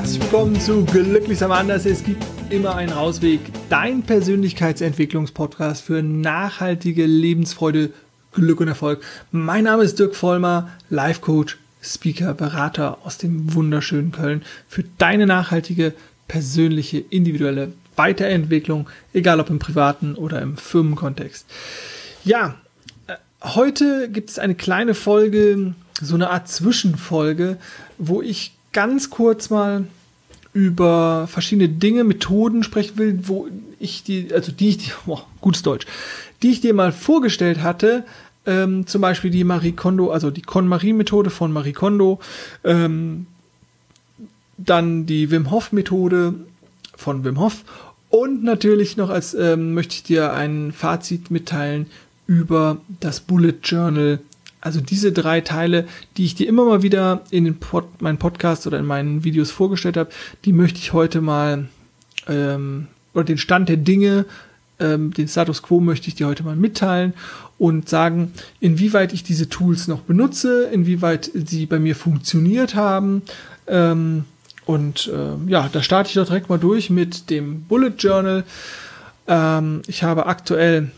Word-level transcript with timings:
Herzlich 0.00 0.22
willkommen 0.22 0.58
zu 0.58 0.82
Glücklich 0.86 1.44
am 1.44 1.52
Anders. 1.52 1.84
Es 1.84 2.02
gibt 2.02 2.24
immer 2.48 2.74
einen 2.74 2.94
Ausweg. 2.94 3.38
Dein 3.68 4.02
Persönlichkeitsentwicklungspodcast 4.02 5.84
für 5.84 6.02
nachhaltige 6.02 7.04
Lebensfreude, 7.04 7.90
Glück 8.32 8.60
und 8.60 8.68
Erfolg. 8.68 9.02
Mein 9.30 9.64
Name 9.64 9.82
ist 9.82 9.98
Dirk 9.98 10.16
Vollmer, 10.16 10.70
Life 10.88 11.20
Coach, 11.20 11.58
Speaker, 11.82 12.32
Berater 12.32 12.96
aus 13.04 13.18
dem 13.18 13.52
wunderschönen 13.52 14.10
Köln 14.10 14.40
für 14.68 14.84
deine 14.96 15.26
nachhaltige, 15.26 15.92
persönliche, 16.28 16.96
individuelle 16.98 17.72
Weiterentwicklung, 17.96 18.88
egal 19.12 19.38
ob 19.38 19.50
im 19.50 19.58
privaten 19.58 20.14
oder 20.14 20.40
im 20.40 20.56
Firmenkontext. 20.56 21.44
Ja, 22.24 22.54
äh, 23.06 23.16
heute 23.42 24.08
gibt 24.08 24.30
es 24.30 24.38
eine 24.38 24.54
kleine 24.54 24.94
Folge, 24.94 25.74
so 26.00 26.14
eine 26.14 26.30
Art 26.30 26.48
Zwischenfolge, 26.48 27.58
wo 27.98 28.22
ich 28.22 28.54
ganz 28.72 29.10
kurz 29.10 29.50
mal 29.50 29.86
über 30.52 31.26
verschiedene 31.28 31.68
Dinge, 31.68 32.04
Methoden 32.04 32.62
sprechen 32.62 32.98
will, 32.98 33.18
wo 33.22 33.48
ich 33.78 34.02
die, 34.02 34.32
also 34.32 34.52
die 34.52 34.70
ich, 34.70 34.92
boah, 35.06 35.26
gutes 35.40 35.62
Deutsch, 35.62 35.86
die 36.42 36.50
ich 36.50 36.60
dir 36.60 36.74
mal 36.74 36.92
vorgestellt 36.92 37.62
hatte, 37.62 38.04
ähm, 38.46 38.86
zum 38.86 39.00
Beispiel 39.00 39.30
die 39.30 39.44
Marie 39.44 39.72
Kondo, 39.72 40.10
also 40.10 40.30
die 40.30 40.42
KonMari-Methode 40.42 41.30
von 41.30 41.52
Marie 41.52 41.72
Kondo, 41.72 42.20
ähm, 42.64 43.26
dann 44.56 45.06
die 45.06 45.30
Wim 45.30 45.50
Hof-Methode 45.50 46.34
von 46.96 47.24
Wim 47.24 47.38
Hof 47.38 47.64
und 48.10 48.42
natürlich 48.42 48.96
noch 48.96 49.08
als 49.08 49.34
ähm, 49.34 49.74
möchte 49.74 49.94
ich 49.94 50.02
dir 50.02 50.32
ein 50.32 50.72
Fazit 50.72 51.30
mitteilen 51.30 51.86
über 52.26 52.78
das 53.00 53.20
Bullet 53.20 53.54
Journal 53.62 54.20
also 54.60 54.80
diese 54.80 55.12
drei 55.12 55.40
Teile, 55.40 55.86
die 56.16 56.24
ich 56.24 56.34
dir 56.34 56.48
immer 56.48 56.64
mal 56.64 56.82
wieder 56.82 57.22
in 57.30 57.56
Pod, 57.58 58.02
meinen 58.02 58.18
Podcast 58.18 58.66
oder 58.66 58.78
in 58.78 58.86
meinen 58.86 59.24
Videos 59.24 59.50
vorgestellt 59.50 59.96
habe, 59.96 60.10
die 60.44 60.52
möchte 60.52 60.78
ich 60.78 60.92
heute 60.92 61.20
mal 61.20 61.68
ähm, 62.28 62.88
oder 63.14 63.24
den 63.24 63.38
Stand 63.38 63.68
der 63.68 63.78
Dinge, 63.78 64.26
ähm, 64.78 65.12
den 65.12 65.28
Status 65.28 65.62
Quo 65.62 65.80
möchte 65.80 66.08
ich 66.08 66.14
dir 66.14 66.26
heute 66.26 66.42
mal 66.42 66.56
mitteilen 66.56 67.14
und 67.58 67.88
sagen, 67.88 68.32
inwieweit 68.60 69.12
ich 69.12 69.22
diese 69.22 69.48
Tools 69.48 69.88
noch 69.88 70.00
benutze, 70.00 70.64
inwieweit 70.72 71.30
sie 71.34 71.66
bei 71.66 71.78
mir 71.78 71.96
funktioniert 71.96 72.74
haben. 72.74 73.22
Ähm, 73.66 74.24
und 74.66 75.10
äh, 75.12 75.50
ja, 75.50 75.68
da 75.72 75.82
starte 75.82 76.08
ich 76.08 76.14
doch 76.14 76.26
direkt 76.26 76.48
mal 76.48 76.58
durch 76.58 76.90
mit 76.90 77.30
dem 77.30 77.62
Bullet 77.64 77.94
Journal. 77.98 78.44
Ähm, 79.26 79.82
ich 79.86 80.02
habe 80.02 80.26
aktuell 80.26 80.90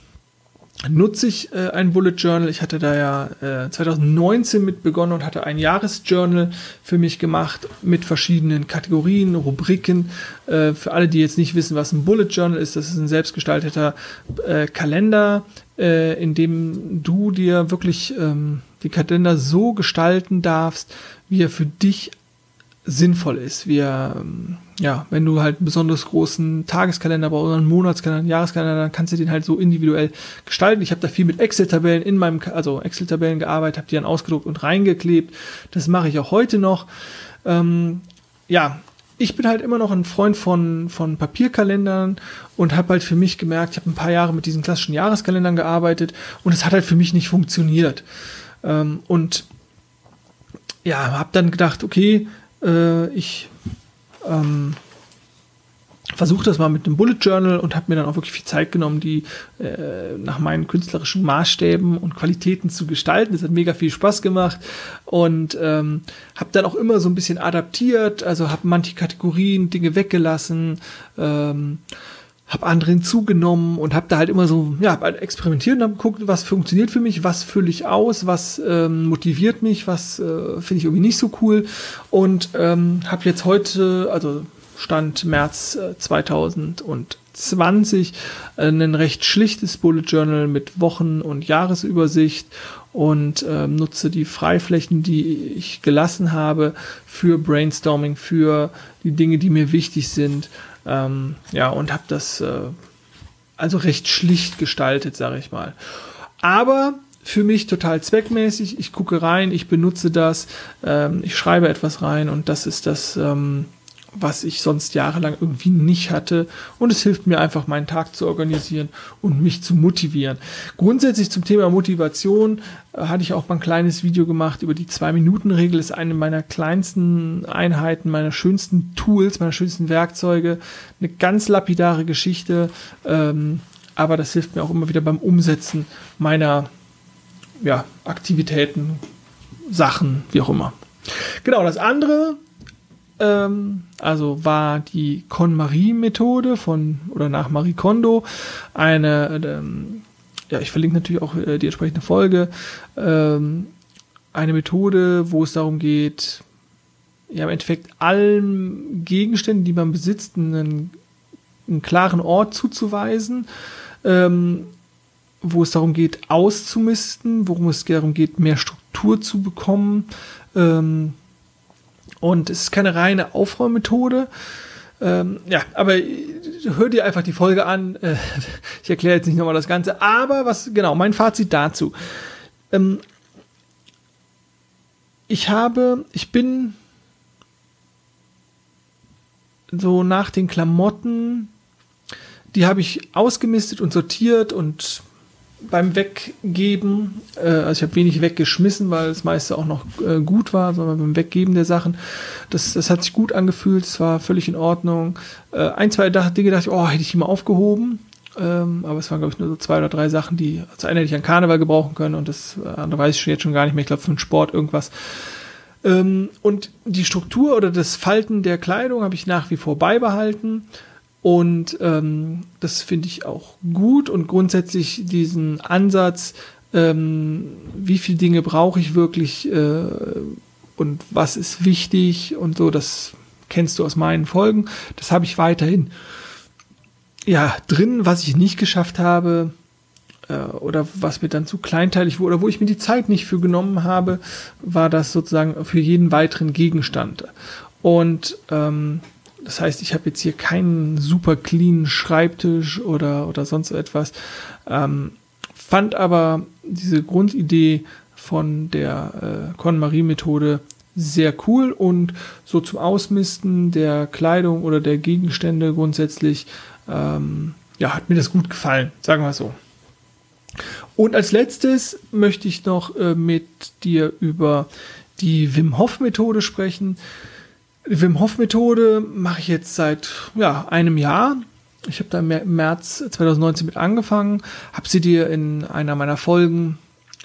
nutze 0.89 1.27
ich 1.27 1.53
äh, 1.53 1.70
ein 1.70 1.92
Bullet 1.92 2.15
Journal. 2.17 2.48
Ich 2.48 2.62
hatte 2.62 2.78
da 2.78 2.95
ja 2.95 3.67
äh, 3.67 3.70
2019 3.70 4.65
mit 4.65 4.83
begonnen 4.83 5.12
und 5.12 5.25
hatte 5.25 5.45
ein 5.45 5.59
Jahresjournal 5.59 6.51
für 6.83 6.98
mich 6.98 7.19
gemacht 7.19 7.69
mit 7.83 8.05
verschiedenen 8.05 8.67
Kategorien, 8.67 9.34
Rubriken. 9.34 10.11
Äh, 10.47 10.73
für 10.73 10.92
alle, 10.92 11.09
die 11.09 11.20
jetzt 11.20 11.39
nicht 11.39 11.55
wissen, 11.55 11.77
was 11.77 11.92
ein 11.92 12.05
Bullet 12.05 12.25
Journal 12.25 12.59
ist, 12.59 12.77
das 12.77 12.89
ist 12.89 12.97
ein 12.97 13.09
selbstgestalteter 13.09 13.95
äh, 14.47 14.67
Kalender, 14.67 15.45
äh, 15.79 16.20
in 16.20 16.34
dem 16.34 17.03
du 17.03 17.31
dir 17.31 17.70
wirklich 17.70 18.14
ähm, 18.19 18.62
die 18.83 18.89
Kalender 18.89 19.36
so 19.36 19.73
gestalten 19.75 20.42
darfst, 20.42 20.92
wie 21.29 21.42
er 21.42 21.51
für 21.51 21.67
dich 21.67 22.11
sinnvoll 22.85 23.39
ist. 23.39 23.67
Wir, 23.67 24.17
ähm, 24.19 24.59
ja, 24.81 25.07
wenn 25.11 25.25
du 25.25 25.41
halt 25.41 25.59
einen 25.59 25.67
besonders 25.67 26.07
großen 26.07 26.67
Tageskalender 26.67 27.31
brauchst 27.31 27.47
oder 27.47 27.57
einen 27.57 27.69
Monatskalender, 27.69 28.21
einen 28.21 28.29
Jahreskalender, 28.29 28.83
dann 28.83 28.93
kannst 28.93 29.13
du 29.13 29.17
den 29.17 29.31
halt 29.31 29.45
so 29.45 29.59
individuell 29.59 30.11
gestalten. 30.45 30.83
Ich 30.83 30.91
habe 30.91 31.01
da 31.01 31.09
viel 31.09 31.25
mit 31.25 31.39
Excel-Tabellen 31.39 32.03
in 32.03 32.17
meinem, 32.17 32.41
also 32.53 32.83
Excel-Tabellen 32.83 33.39
gearbeitet, 33.39 33.79
habe 33.79 33.89
die 33.89 33.95
dann 33.95 34.05
ausgedruckt 34.05 34.47
und 34.47 34.63
reingeklebt. 34.63 35.35
Das 35.71 35.87
mache 35.87 36.09
ich 36.09 36.19
auch 36.19 36.33
heute 36.33 36.59
noch. 36.59 36.87
Ähm, 37.45 38.01
ja, 38.48 38.81
ich 39.17 39.37
bin 39.37 39.47
halt 39.47 39.61
immer 39.61 39.79
noch 39.79 39.92
ein 39.92 40.05
Freund 40.05 40.37
von, 40.37 40.89
von 40.89 41.17
Papierkalendern 41.17 42.17
und 42.57 42.75
habe 42.75 42.95
halt 42.95 43.05
für 43.05 43.15
mich 43.15 43.39
gemerkt, 43.39 43.73
ich 43.73 43.77
habe 43.79 43.91
ein 43.91 43.95
paar 43.95 44.11
Jahre 44.11 44.35
mit 44.35 44.47
diesen 44.47 44.63
klassischen 44.63 44.95
Jahreskalendern 44.95 45.55
gearbeitet 45.55 46.13
und 46.42 46.53
es 46.53 46.65
hat 46.65 46.73
halt 46.73 46.85
für 46.85 46.97
mich 46.97 47.15
nicht 47.15 47.29
funktioniert. 47.29 48.03
Ähm, 48.65 49.01
und 49.07 49.45
ja, 50.83 51.13
habe 51.13 51.29
dann 51.31 51.53
gedacht, 51.53 51.85
okay, 51.85 52.27
äh, 52.62 53.08
ich 53.08 53.48
ähm, 54.27 54.74
versuche 56.14 56.45
das 56.45 56.58
mal 56.58 56.68
mit 56.68 56.86
einem 56.86 56.96
Bullet 56.96 57.17
Journal 57.20 57.58
und 57.58 57.74
habe 57.74 57.86
mir 57.89 57.96
dann 57.96 58.06
auch 58.06 58.17
wirklich 58.17 58.33
viel 58.33 58.45
Zeit 58.45 58.73
genommen, 58.73 59.00
die 59.00 59.24
äh, 59.58 60.17
nach 60.18 60.39
meinen 60.39 60.67
künstlerischen 60.67 61.23
Maßstäben 61.23 61.96
und 61.96 62.14
Qualitäten 62.17 62.70
zu 62.70 62.86
gestalten. 62.86 63.33
Das 63.33 63.42
hat 63.42 63.50
mega 63.50 63.74
viel 63.74 63.90
Spaß 63.90 64.23
gemacht 64.23 64.58
und 65.05 65.56
ähm, 65.61 66.02
habe 66.36 66.50
dann 66.52 66.64
auch 66.64 66.74
immer 66.74 67.00
so 67.00 67.08
ein 67.08 67.14
bisschen 67.14 67.39
adaptiert, 67.39 68.23
also 68.23 68.50
habe 68.50 68.68
manche 68.68 68.94
Kategorien, 68.94 69.70
Dinge 69.70 69.94
weggelassen. 69.94 70.80
Ähm, 71.17 71.79
habe 72.52 72.67
andere 72.67 72.90
hinzugenommen 72.90 73.79
und 73.79 73.95
habe 73.95 74.07
da 74.08 74.18
halt 74.18 74.29
immer 74.29 74.46
so, 74.46 74.77
ja, 74.79 75.01
halt 75.01 75.23
experimentiert 75.23 75.77
und 75.77 75.83
habe 75.83 75.95
geguckt, 75.95 76.20
was 76.27 76.42
funktioniert 76.42 76.90
für 76.90 77.01
mich, 77.01 77.24
was 77.24 77.42
fülle 77.42 77.70
ich 77.70 77.86
aus, 77.86 78.27
was 78.27 78.61
ähm, 78.64 79.07
motiviert 79.07 79.63
mich, 79.63 79.86
was 79.86 80.18
äh, 80.18 80.61
finde 80.61 80.79
ich 80.79 80.85
irgendwie 80.85 81.01
nicht 81.01 81.17
so 81.17 81.30
cool. 81.41 81.64
Und 82.11 82.51
ähm, 82.55 83.01
habe 83.07 83.24
jetzt 83.24 83.46
heute, 83.46 84.11
also 84.12 84.45
Stand 84.77 85.24
März 85.24 85.77
äh, 85.77 85.96
2020, 85.96 88.12
äh, 88.57 88.68
ein 88.68 88.96
recht 88.96 89.24
schlichtes 89.24 89.79
Bullet 89.79 90.02
Journal 90.02 90.46
mit 90.46 90.79
Wochen- 90.79 91.23
und 91.23 91.48
Jahresübersicht 91.48 92.48
und 92.92 93.46
ähm, 93.48 93.77
nutze 93.77 94.11
die 94.11 94.27
Freiflächen, 94.27 95.02
die 95.02 95.55
ich 95.57 95.80
gelassen 95.80 96.33
habe, 96.33 96.74
für 97.07 97.39
Brainstorming, 97.39 98.17
für 98.17 98.68
die 99.05 99.12
Dinge, 99.12 99.39
die 99.39 99.48
mir 99.48 99.73
wichtig 99.73 100.11
sind 100.11 100.51
ähm, 100.87 101.37
ja, 101.53 101.69
und 101.69 101.93
habe 101.93 102.05
das 102.09 102.41
äh, 102.41 102.61
also 103.57 103.79
recht 103.79 104.09
schlicht 104.09 104.59
gestaltet, 104.59 105.17
sage 105.17 105.39
ich 105.39 105.53
mal. 105.53 105.75
Aber 106.41 106.95
für 107.23 107.45
mich 107.45 107.67
total 107.69 108.01
zweckmäßig. 108.01 108.79
Ich 108.79 108.92
gucke 108.92 109.23
rein, 109.23 109.53
ich 109.53 109.69
benutze 109.69 110.11
das, 110.11 110.48
ähm, 110.85 111.21
ich 111.23 111.37
schreibe 111.37 111.69
etwas 111.69 112.03
rein 112.03 112.29
und 112.29 112.48
das 112.48 112.67
ist 112.67 112.87
das, 112.87 113.17
ähm, 113.17 113.67
was 114.14 114.45
ich 114.45 114.61
sonst 114.61 114.95
jahrelang 114.95 115.36
irgendwie 115.40 115.70
nicht 115.70 116.11
hatte. 116.11 116.46
Und 116.78 116.92
es 116.92 117.02
hilft 117.02 117.27
mir 117.27 117.40
einfach, 117.40 117.67
meinen 117.67 117.86
Tag 117.86 118.14
zu 118.14 118.27
organisieren 118.27 118.89
und 119.23 119.42
mich 119.42 119.62
zu 119.62 119.74
motivieren. 119.74 120.39
Grundsätzlich 120.77 121.30
zum 121.30 121.45
Thema 121.45 121.70
Motivation 121.70 122.61
äh, 122.92 123.02
hatte 123.06 123.23
ich 123.23 123.33
auch 123.33 123.48
mal 123.48 123.56
ein 123.56 123.61
kleines 123.61 124.05
Video 124.05 124.27
gemacht 124.27 124.62
über 124.62 124.74
die 124.74 124.86
Zwei-Minuten-Regel. 124.86 125.80
Ist 125.80 125.92
eine 125.92 126.14
meiner 126.14 126.42
kleinsten 126.42 127.46
Einheiten, 127.46 128.11
meiner 128.11 128.32
schönsten 128.32 128.94
Tools, 128.96 129.40
meiner 129.40 129.52
schönsten 129.52 129.88
Werkzeuge. 129.88 130.58
Eine 131.00 131.08
ganz 131.08 131.49
lapidare 131.49 132.05
Geschichte. 132.05 132.70
Ähm, 133.05 133.61
aber 133.94 134.17
das 134.17 134.32
hilft 134.32 134.56
mir 134.56 134.62
auch 134.62 134.70
immer 134.70 134.88
wieder 134.88 135.00
beim 135.00 135.19
Umsetzen 135.19 135.87
meiner 136.19 136.69
ja, 137.62 137.84
Aktivitäten, 138.05 138.99
Sachen, 139.70 140.25
wie 140.32 140.40
auch 140.40 140.49
immer. 140.49 140.73
Genau, 141.44 141.62
das 141.62 141.76
andere 141.76 142.37
ähm, 143.23 143.85
also 144.00 144.44
war 144.44 144.81
die 144.81 145.25
KonMari-Methode 145.29 146.56
von 146.56 147.00
oder 147.11 147.29
nach 147.29 147.49
Marie 147.50 147.73
Kondo 147.73 148.25
eine, 148.75 149.41
ähm, 149.44 150.03
ja, 150.50 150.61
ich 150.61 150.73
verlinke 150.73 150.97
natürlich 150.97 151.23
auch 151.23 151.37
äh, 151.37 151.59
die 151.59 151.67
entsprechende 151.67 152.00
Folge, 152.00 152.49
ähm, 152.97 153.69
eine 154.33 154.53
Methode, 154.53 155.31
wo 155.31 155.44
es 155.44 155.53
darum 155.53 155.79
geht, 155.79 156.43
ja, 157.29 157.44
im 157.44 157.50
Endeffekt 157.50 157.91
allen 157.99 159.05
Gegenständen, 159.05 159.65
die 159.65 159.73
man 159.73 159.93
besitzt, 159.93 160.37
einen, 160.37 160.91
einen 161.69 161.81
klaren 161.81 162.21
Ort 162.21 162.55
zuzuweisen, 162.55 163.47
ähm, 164.05 164.67
wo 165.43 165.63
es 165.63 165.71
darum 165.71 165.93
geht, 165.93 166.19
auszumisten, 166.29 167.47
worum 167.47 167.69
es 167.69 167.85
darum 167.85 168.15
geht, 168.15 168.41
mehr 168.41 168.57
Struktur 168.57 169.21
zu 169.21 169.43
bekommen, 169.43 170.09
ähm, 170.57 171.15
und 172.23 172.51
es 172.51 172.63
ist 172.63 172.71
keine 172.71 172.95
reine 172.95 173.35
Aufräummethode. 173.35 174.29
Ähm, 175.01 175.41
ja, 175.47 175.63
aber 175.75 175.95
hör 175.97 176.89
dir 176.89 177.05
einfach 177.05 177.25
die 177.25 177.33
Folge 177.33 177.67
an. 177.67 177.97
Äh, 177.97 178.15
ich 178.85 178.91
erkläre 178.91 179.17
jetzt 179.17 179.27
nicht 179.27 179.37
nochmal 179.37 179.55
das 179.55 179.67
Ganze. 179.67 180.01
Aber 180.01 180.45
was, 180.47 180.71
genau, 180.73 180.95
mein 180.95 181.15
Fazit 181.15 181.53
dazu. 181.53 181.93
Ähm, 182.71 183.01
ich 185.27 185.49
habe, 185.49 186.05
ich 186.13 186.31
bin 186.31 186.75
so 189.73 190.05
nach 190.05 190.31
den 190.31 190.47
Klamotten, 190.47 191.49
die 192.55 192.67
habe 192.67 192.81
ich 192.81 193.17
ausgemistet 193.17 193.81
und 193.81 193.93
sortiert 193.93 194.53
und 194.53 195.03
beim 195.70 195.94
Weggeben, 195.94 197.20
äh, 197.37 197.49
also 197.49 197.73
ich 197.73 197.82
habe 197.82 197.94
wenig 197.94 198.20
weggeschmissen, 198.20 198.91
weil 198.91 199.09
das 199.09 199.25
meiste 199.25 199.56
auch 199.56 199.64
noch 199.64 199.85
äh, 200.06 200.20
gut 200.20 200.53
war, 200.53 200.75
sondern 200.75 200.99
beim 200.99 201.17
Weggeben 201.17 201.55
der 201.55 201.64
Sachen, 201.64 201.97
das, 202.50 202.75
das 202.75 202.91
hat 202.91 203.03
sich 203.03 203.12
gut 203.12 203.32
angefühlt, 203.32 203.85
es 203.85 204.00
war 204.00 204.20
völlig 204.20 204.49
in 204.49 204.56
Ordnung. 204.56 205.19
Äh, 205.53 205.69
ein, 205.70 205.91
zwei 205.91 206.11
Dinge 206.11 206.50
dachte 206.50 206.69
ich, 206.69 206.70
oh, 206.70 206.88
hätte 206.88 207.03
ich 207.03 207.12
die 207.12 207.17
mal 207.17 207.26
aufgehoben. 207.26 207.99
Ähm, 208.38 208.85
aber 208.87 208.99
es 208.99 209.11
waren, 209.11 209.20
glaube 209.20 209.35
ich, 209.35 209.38
nur 209.38 209.49
so 209.49 209.56
zwei 209.56 209.79
oder 209.79 209.91
drei 209.91 210.09
Sachen, 210.09 210.38
die, 210.38 210.62
also 210.70 210.87
eine 210.87 211.00
hätte 211.00 211.09
ich 211.09 211.14
an 211.14 211.23
Karneval 211.23 211.59
gebrauchen 211.59 211.94
können 211.94 212.15
und 212.15 212.29
das 212.29 212.56
andere 212.65 212.99
weiß 212.99 213.15
ich 213.15 213.26
jetzt 213.26 213.43
schon 213.43 213.53
gar 213.53 213.67
nicht 213.67 213.75
mehr, 213.75 213.82
ich 213.82 213.88
glaube 213.88 214.03
für 214.03 214.11
den 214.11 214.19
Sport 214.19 214.55
irgendwas. 214.55 214.91
Ähm, 215.85 216.31
und 216.41 216.70
die 216.85 217.05
Struktur 217.05 217.56
oder 217.56 217.70
das 217.70 217.97
Falten 217.97 218.43
der 218.43 218.58
Kleidung 218.58 219.03
habe 219.03 219.15
ich 219.15 219.26
nach 219.26 219.50
wie 219.50 219.56
vor 219.56 219.79
beibehalten. 219.79 220.62
Und 221.23 221.79
ähm, 221.81 222.41
das 222.59 222.83
finde 222.83 223.07
ich 223.07 223.25
auch 223.25 223.55
gut 223.73 224.11
und 224.11 224.27
grundsätzlich 224.27 225.03
diesen 225.05 225.61
Ansatz, 225.61 226.35
ähm, 226.75 227.49
wie 227.77 227.99
viele 227.99 228.19
Dinge 228.19 228.43
brauche 228.43 228.81
ich 228.81 228.95
wirklich 228.95 229.51
äh, 229.51 229.85
und 230.77 231.03
was 231.11 231.37
ist 231.37 231.65
wichtig 231.65 232.37
und 232.37 232.57
so, 232.57 232.71
das 232.71 233.13
kennst 233.49 233.79
du 233.79 233.85
aus 233.85 233.95
meinen 233.95 234.27
Folgen. 234.27 234.65
Das 234.97 235.13
habe 235.13 235.25
ich 235.25 235.39
weiterhin. 235.39 235.91
Ja, 237.25 237.57
drin, 237.69 238.05
was 238.05 238.25
ich 238.25 238.37
nicht 238.37 238.59
geschafft 238.59 238.99
habe, 238.99 239.53
äh, 240.29 240.35
oder 240.35 240.89
was 240.95 241.23
mir 241.23 241.29
dann 241.29 241.47
zu 241.47 241.59
kleinteilig 241.59 242.19
wurde, 242.19 242.35
oder 242.35 242.43
wo 242.43 242.49
ich 242.49 242.61
mir 242.61 242.67
die 242.67 242.79
Zeit 242.79 243.09
nicht 243.09 243.27
für 243.27 243.39
genommen 243.39 243.85
habe, 243.85 244.19
war 244.61 244.91
das 244.91 245.13
sozusagen 245.13 245.65
für 245.65 245.79
jeden 245.79 246.11
weiteren 246.11 246.53
Gegenstand. 246.53 247.25
Und 247.83 248.39
ähm, 248.51 249.01
das 249.44 249.61
heißt, 249.61 249.83
ich 249.83 249.94
habe 249.94 250.05
jetzt 250.06 250.21
hier 250.21 250.33
keinen 250.33 250.99
super 250.99 251.37
clean 251.37 251.87
Schreibtisch 251.87 252.81
oder, 252.81 253.29
oder 253.29 253.44
sonst 253.44 253.71
etwas. 253.71 254.12
Ähm, 254.67 255.12
fand 255.55 255.94
aber 255.94 256.47
diese 256.62 257.03
Grundidee 257.03 257.85
von 258.15 258.71
der 258.71 259.53
äh, 259.53 259.56
KonMari-Methode 259.56 260.61
sehr 260.94 261.35
cool 261.47 261.73
und 261.73 262.12
so 262.44 262.61
zum 262.61 262.79
Ausmisten 262.79 263.71
der 263.71 264.06
Kleidung 264.06 264.62
oder 264.62 264.81
der 264.81 264.99
Gegenstände 264.99 265.73
grundsätzlich, 265.73 266.47
ähm, 266.89 267.55
ja, 267.79 267.94
hat 267.94 268.11
mir 268.11 268.17
das 268.17 268.31
gut 268.31 268.50
gefallen, 268.50 268.93
sagen 269.00 269.23
wir 269.23 269.33
so. 269.33 269.53
Und 270.97 271.17
als 271.17 271.33
letztes 271.33 271.99
möchte 272.11 272.47
ich 272.47 272.67
noch 272.67 272.94
äh, 272.97 273.15
mit 273.15 273.47
dir 273.85 274.12
über 274.21 274.69
die 275.21 275.56
Wim 275.56 275.79
Hof 275.79 276.00
Methode 276.00 276.43
sprechen. 276.43 276.99
Die 277.88 278.00
Wim 278.00 278.20
Hof 278.20 278.38
Methode 278.38 279.00
mache 279.00 279.40
ich 279.40 279.49
jetzt 279.49 279.75
seit 279.75 280.08
ja, 280.34 280.67
einem 280.69 280.99
Jahr. 280.99 281.37
Ich 281.88 281.99
habe 281.99 282.11
da 282.11 282.20
im 282.20 282.55
März 282.55 283.02
2019 283.11 283.67
mit 283.67 283.76
angefangen, 283.76 284.43
habe 284.73 284.88
sie 284.88 285.00
dir 285.00 285.29
in 285.29 285.64
einer 285.64 285.96
meiner 285.96 286.17
Folgen, 286.17 286.79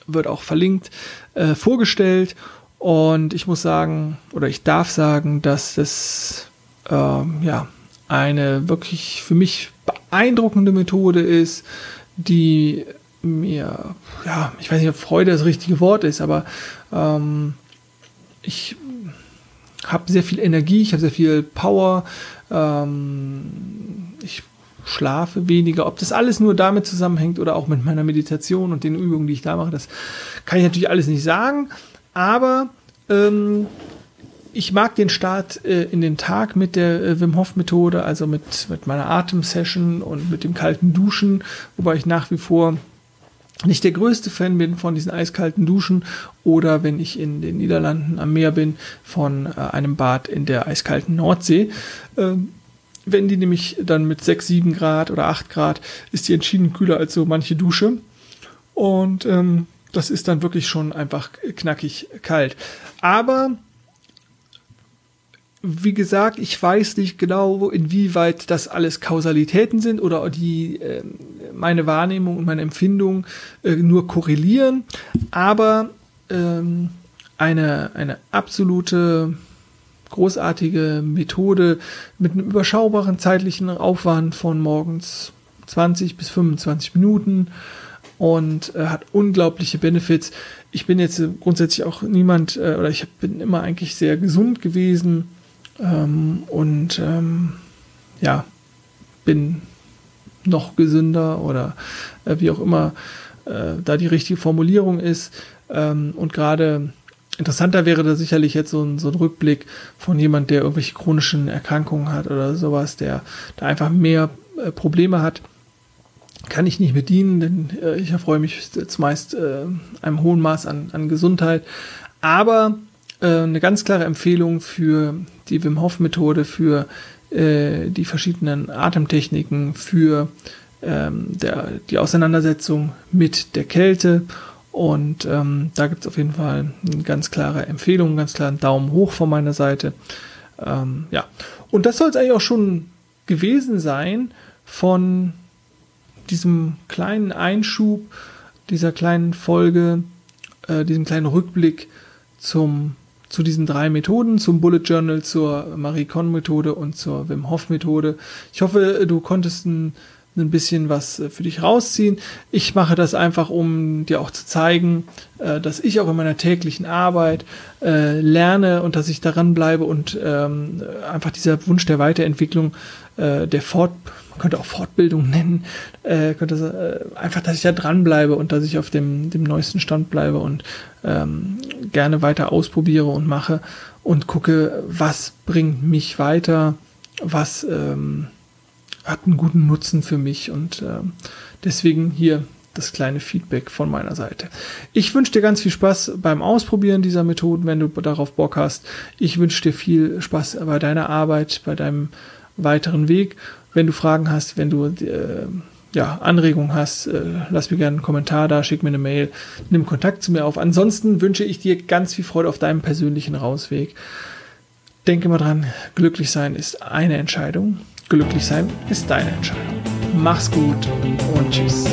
wird 0.08 0.26
auch 0.26 0.42
verlinkt, 0.42 0.90
äh, 1.36 1.54
vorgestellt 1.54 2.36
und 2.80 3.36
ich 3.36 3.46
muss 3.46 3.62
sagen, 3.62 4.18
oder 4.34 4.48
ich 4.48 4.64
darf 4.64 4.90
sagen, 4.90 5.44
dass 5.44 5.78
es 5.78 6.48
ähm, 6.90 7.42
ja 7.44 7.68
eine 8.08 8.68
wirklich 8.68 9.22
für 9.22 9.36
mich 9.36 9.72
beeindruckende 9.86 10.72
Methode 10.72 11.20
ist, 11.22 11.66
die 12.16 12.86
mir, 13.22 13.96
ja, 14.26 14.54
ich 14.60 14.72
weiß 14.72 14.80
nicht, 14.80 14.90
ob 14.90 14.96
Freude 14.96 15.32
das 15.32 15.46
richtige 15.46 15.80
Wort 15.80 16.04
ist, 16.04 16.22
aber 16.22 16.46
ähm, 16.92 17.54
ich 18.42 18.76
habe 19.88 20.12
sehr 20.12 20.24
viel 20.24 20.40
Energie, 20.40 20.82
ich 20.82 20.94
habe 20.94 21.02
sehr 21.02 21.12
viel 21.12 21.44
Power, 21.44 22.04
ähm, 22.52 23.46
ich 24.22 24.44
schlafe 24.86 25.48
weniger. 25.50 25.86
Ob 25.86 26.00
das 26.00 26.12
alles 26.12 26.40
nur 26.40 26.56
damit 26.56 26.86
zusammenhängt 26.86 27.40
oder 27.40 27.56
auch 27.56 27.68
mit 27.68 27.84
meiner 27.84 28.04
Meditation 28.04 28.72
und 28.72 28.84
den 28.84 28.96
Übungen, 28.96 29.28
die 29.28 29.34
ich 29.34 29.42
da 29.42 29.58
mache, 29.58 29.72
das 29.72 29.88
kann 30.46 30.60
ich 30.60 30.66
natürlich 30.66 30.90
alles 30.90 31.08
nicht 31.08 31.24
sagen. 31.24 31.70
Aber 32.14 32.70
ähm, 33.10 33.68
ich 34.54 34.72
mag 34.72 34.96
den 34.96 35.10
Start 35.10 35.64
äh, 35.66 35.84
in 35.84 36.02
den 36.02 36.18
Tag 36.18 36.56
mit 36.56 36.76
der 36.76 37.02
äh, 37.04 37.20
Wim 37.20 37.36
Hof 37.36 37.56
Methode, 37.56 38.04
also 38.04 38.28
mit, 38.28 38.68
mit 38.70 38.88
meiner 38.88 39.10
Atemsession 39.10 40.02
und 40.02 40.32
mit 40.32 40.44
dem 40.44 40.54
kalten 40.54 40.94
Duschen, 40.94 41.44
wobei 41.76 41.96
ich 41.96 42.06
nach 42.06 42.32
wie 42.32 42.38
vor 42.38 42.78
nicht 43.66 43.84
der 43.84 43.92
größte 43.92 44.30
Fan 44.30 44.58
bin 44.58 44.78
von 44.78 44.96
diesen 44.96 45.12
eiskalten 45.12 45.66
Duschen 45.66 46.06
oder 46.44 46.84
wenn 46.84 47.00
ich 47.00 47.20
in 47.20 47.42
den 47.42 47.58
Niederlanden 47.58 48.20
am 48.20 48.34
Meer 48.34 48.52
bin, 48.52 48.78
von 49.04 49.48
äh, 49.48 49.60
einem 49.60 49.96
Bad 49.96 50.28
in 50.28 50.46
der 50.46 50.68
eiskalten 50.68 51.16
Nordsee. 51.16 51.72
Ähm, 52.18 52.50
wenn 53.06 53.28
die 53.28 53.38
nämlich 53.38 53.78
dann 53.82 54.06
mit 54.06 54.24
6, 54.24 54.48
7 54.48 54.74
Grad 54.74 55.12
oder 55.12 55.28
8 55.28 55.50
Grad 55.50 55.82
ist 56.12 56.28
die 56.28 56.34
entschieden 56.34 56.74
kühler 56.74 56.98
als 56.98 57.14
so 57.14 57.26
manche 57.26 57.56
Dusche. 57.56 57.94
Und 58.74 59.26
ähm, 59.26 59.66
das 59.92 60.10
ist 60.10 60.28
dann 60.28 60.42
wirklich 60.42 60.68
schon 60.68 60.94
einfach 60.94 61.32
knackig 61.56 62.08
kalt. 62.22 62.56
Aber 63.02 63.58
wie 65.70 65.94
gesagt, 65.94 66.40
ich 66.40 66.62
weiß 66.62 66.98
nicht 66.98 67.18
genau, 67.18 67.70
inwieweit 67.70 68.50
das 68.50 68.68
alles 68.68 69.02
Kausalitäten 69.02 69.80
sind 69.80 70.02
oder 70.02 70.30
die 70.30 70.80
äh, 70.80 71.04
meine 71.54 71.86
Wahrnehmung 71.86 72.38
und 72.38 72.46
meine 72.46 72.62
Empfindung 72.62 73.26
äh, 73.64 73.76
nur 73.76 74.08
korrelieren. 74.08 74.84
Aber 75.32 75.90
ähm, 76.30 76.90
eine, 77.38 77.92
eine 77.96 78.18
absolute 78.32 79.34
großartige 80.10 81.04
Methode 81.04 81.80
mit 82.18 82.32
einem 82.32 82.50
überschaubaren 82.50 83.20
zeitlichen 83.20 83.70
Aufwand 83.70 84.36
von 84.36 84.62
morgens 84.62 85.34
20 85.66 86.16
bis 86.16 86.30
25 86.30 86.96
Minuten 86.96 87.48
und 88.18 88.74
äh, 88.74 88.86
hat 88.86 89.06
unglaubliche 89.12 89.80
Benefits. 89.80 90.32
Ich 90.72 90.86
bin 90.86 90.98
jetzt 90.98 91.22
grundsätzlich 91.42 91.86
auch 91.86 92.04
niemand, 92.04 92.56
äh, 92.56 92.76
oder 92.80 92.90
ich 92.90 93.08
bin 93.20 93.42
immer 93.42 93.62
eigentlich 93.62 93.96
sehr 93.96 94.16
gesund 94.16 94.62
gewesen 94.62 95.28
ähm, 95.80 96.44
und 96.48 97.00
ähm, 97.00 97.54
ja, 98.22 98.46
bin 99.26 99.62
noch 100.46 100.76
gesünder 100.76 101.40
oder 101.42 101.76
äh, 102.26 102.38
wie 102.40 102.50
auch 102.50 102.60
immer 102.60 102.94
äh, 103.46 103.74
da 103.84 103.98
die 103.98 104.08
richtige 104.08 104.40
Formulierung 104.40 105.00
ist. 105.00 105.34
Ähm, 105.70 106.14
und 106.16 106.34
gerade 106.34 106.94
interessanter 107.38 107.86
wäre 107.86 108.04
da 108.04 108.16
sicherlich 108.16 108.54
jetzt 108.54 108.72
so 108.72 108.84
ein, 108.84 109.00
so 109.00 109.10
ein 109.10 109.16
Rückblick 109.16 109.66
von 109.98 110.18
jemand, 110.18 110.50
der 110.50 110.62
irgendwelche 110.62 110.94
chronischen 110.94 111.48
Erkrankungen 111.48 112.12
hat 112.12 112.28
oder 112.28 112.56
sowas, 112.56 112.96
der 112.96 113.22
da 113.58 113.66
einfach 113.66 113.90
mehr 113.90 114.30
äh, 114.64 114.72
Probleme 114.72 115.22
hat 115.22 115.42
kann 116.50 116.66
ich 116.66 116.80
nicht 116.80 116.94
mehr 116.94 117.04
dienen, 117.04 117.40
denn 117.40 117.70
äh, 117.82 117.98
ich 117.98 118.12
erfreue 118.12 118.40
mich 118.40 118.72
zumeist 118.72 119.34
äh, 119.34 119.66
einem 120.02 120.22
hohen 120.24 120.40
Maß 120.40 120.66
an, 120.66 120.90
an 120.94 121.10
Gesundheit. 121.10 121.64
Aber 122.22 122.78
äh, 123.22 123.44
eine 123.44 123.60
ganz 123.60 123.86
klare 123.86 124.06
Empfehlung 124.06 124.62
für 124.62 125.16
die 125.50 125.64
Wim 125.64 125.82
Hof 125.82 126.00
Methode, 126.00 126.46
für 126.46 126.88
äh, 127.30 127.90
die 127.90 128.06
verschiedenen 128.06 128.70
Atemtechniken, 128.70 129.74
für 129.74 130.30
ähm, 130.82 131.28
der, 131.30 131.72
die 131.90 131.98
Auseinandersetzung 131.98 132.92
mit 133.12 133.56
der 133.56 133.64
Kälte. 133.64 134.24
Und 134.72 135.26
ähm, 135.26 135.72
da 135.76 135.88
gibt 135.88 136.02
es 136.02 136.08
auf 136.08 136.18
jeden 136.18 136.34
Fall 136.34 136.72
eine 136.86 137.04
ganz 137.04 137.32
klare 137.32 137.66
Empfehlung, 137.66 138.10
einen 138.10 138.18
ganz 138.18 138.34
klaren 138.34 138.60
Daumen 138.60 138.92
hoch 138.92 139.12
von 139.12 139.30
meiner 139.30 139.54
Seite. 139.54 139.94
Ähm, 140.64 141.08
ja, 141.12 141.26
und 141.72 141.86
das 141.86 141.98
soll 141.98 142.10
es 142.10 142.16
eigentlich 142.16 142.32
auch 142.32 142.42
schon 142.42 142.86
gewesen 143.26 143.80
sein 143.80 144.32
von 144.66 145.34
diesem 146.30 146.76
kleinen 146.88 147.32
Einschub, 147.32 148.02
dieser 148.70 148.92
kleinen 148.92 149.34
Folge, 149.34 150.04
äh, 150.68 150.86
diesem 150.86 151.06
kleinen 151.06 151.26
Rückblick 151.26 151.88
zum, 152.38 152.96
zu 153.30 153.44
diesen 153.44 153.66
drei 153.66 153.90
Methoden, 153.90 154.40
zum 154.40 154.62
Bullet 154.62 154.82
Journal, 154.84 155.22
zur 155.24 155.76
Marie 155.76 156.06
Con 156.06 156.32
Methode 156.32 156.76
und 156.76 156.96
zur 156.96 157.30
Wim 157.30 157.50
Hof 157.50 157.70
Methode. 157.70 158.18
Ich 158.54 158.62
hoffe, 158.62 159.06
du 159.08 159.20
konntest 159.20 159.66
ein, 159.66 159.94
ein 160.38 160.50
bisschen 160.50 160.90
was 160.90 161.20
äh, 161.20 161.30
für 161.30 161.44
dich 161.44 161.62
rausziehen. 161.62 162.18
Ich 162.52 162.76
mache 162.76 162.96
das 162.96 163.14
einfach, 163.14 163.50
um 163.50 164.06
dir 164.06 164.22
auch 164.22 164.32
zu 164.32 164.46
zeigen, 164.46 165.08
äh, 165.40 165.60
dass 165.60 165.80
ich 165.80 166.00
auch 166.00 166.10
in 166.10 166.16
meiner 166.16 166.38
täglichen 166.38 166.86
Arbeit 166.86 167.46
äh, 167.82 168.20
lerne 168.20 168.84
und 168.84 168.96
dass 168.96 169.10
ich 169.10 169.22
daran 169.22 169.54
bleibe 169.54 169.84
und 169.84 170.18
ähm, 170.24 170.84
einfach 171.12 171.32
dieser 171.32 171.66
Wunsch 171.68 171.86
der 171.86 172.00
Weiterentwicklung, 172.00 172.74
der 173.20 173.64
Fort 173.64 173.94
man 174.30 174.38
könnte 174.38 174.60
auch 174.60 174.66
Fortbildung 174.66 175.28
nennen, 175.32 175.66
könnte 176.04 177.08
einfach, 177.16 177.42
dass 177.42 177.56
ich 177.56 177.64
da 177.64 177.72
dranbleibe 177.72 178.36
und 178.36 178.52
dass 178.52 178.64
ich 178.64 178.78
auf 178.78 178.92
dem, 178.92 179.32
dem 179.32 179.42
neuesten 179.42 179.80
Stand 179.80 180.12
bleibe 180.12 180.38
und 180.38 180.64
ähm, 181.04 181.58
gerne 181.92 182.22
weiter 182.22 182.52
ausprobiere 182.52 183.08
und 183.08 183.26
mache 183.26 183.60
und 184.04 184.28
gucke, 184.28 184.84
was 184.88 185.34
bringt 185.48 185.82
mich 185.82 186.20
weiter, 186.20 186.76
was 187.24 187.64
ähm, 187.64 188.28
hat 189.08 189.22
einen 189.26 189.38
guten 189.38 189.68
Nutzen 189.68 190.04
für 190.04 190.18
mich 190.18 190.52
und 190.52 190.82
ähm, 190.82 191.14
deswegen 191.64 192.12
hier 192.12 192.44
das 192.74 192.92
kleine 192.94 193.20
Feedback 193.20 193.72
von 193.72 193.90
meiner 193.90 194.16
Seite. 194.16 194.50
Ich 194.94 195.16
wünsche 195.16 195.32
dir 195.32 195.42
ganz 195.42 195.62
viel 195.62 195.72
Spaß 195.72 196.12
beim 196.18 196.44
Ausprobieren 196.44 197.02
dieser 197.02 197.24
Methoden, 197.24 197.66
wenn 197.66 197.80
du 197.80 197.88
darauf 197.88 198.34
Bock 198.34 198.56
hast. 198.56 198.86
Ich 199.18 199.40
wünsche 199.40 199.64
dir 199.64 199.74
viel 199.74 200.22
Spaß 200.22 200.60
bei 200.64 200.78
deiner 200.78 201.10
Arbeit, 201.10 201.62
bei 201.66 201.74
deinem 201.74 202.10
weiteren 202.56 203.08
Weg 203.08 203.36
wenn 203.78 203.86
du 203.86 203.94
Fragen 203.94 204.30
hast, 204.32 204.58
wenn 204.58 204.72
du 204.72 204.88
äh, 204.88 205.46
ja, 205.94 206.18
Anregungen 206.18 206.74
hast, 206.74 207.06
äh, 207.06 207.22
lass 207.52 207.70
mir 207.70 207.78
gerne 207.78 207.98
einen 207.98 208.02
Kommentar 208.02 208.48
da, 208.48 208.64
schick 208.64 208.82
mir 208.82 208.90
eine 208.90 208.98
Mail, 208.98 209.32
nimm 209.70 209.86
Kontakt 209.86 210.24
zu 210.24 210.32
mir 210.32 210.46
auf. 210.46 210.58
Ansonsten 210.58 211.22
wünsche 211.22 211.44
ich 211.44 211.60
dir 211.60 211.82
ganz 211.82 212.16
viel 212.16 212.26
Freude 212.26 212.50
auf 212.50 212.58
deinem 212.58 212.82
persönlichen 212.82 213.36
Rausweg. 213.36 213.94
Denke 215.06 215.30
mal 215.30 215.38
dran, 215.38 215.68
glücklich 215.94 216.32
sein 216.32 216.56
ist 216.56 216.82
eine 216.82 217.18
Entscheidung, 217.18 217.78
Glücklich 218.10 218.46
sein 218.46 218.70
ist 218.90 219.10
deine 219.10 219.32
Entscheidung. 219.32 219.82
Mach's 220.16 220.50
gut 220.50 220.88
und 221.36 221.52
tschüss. 221.52 221.86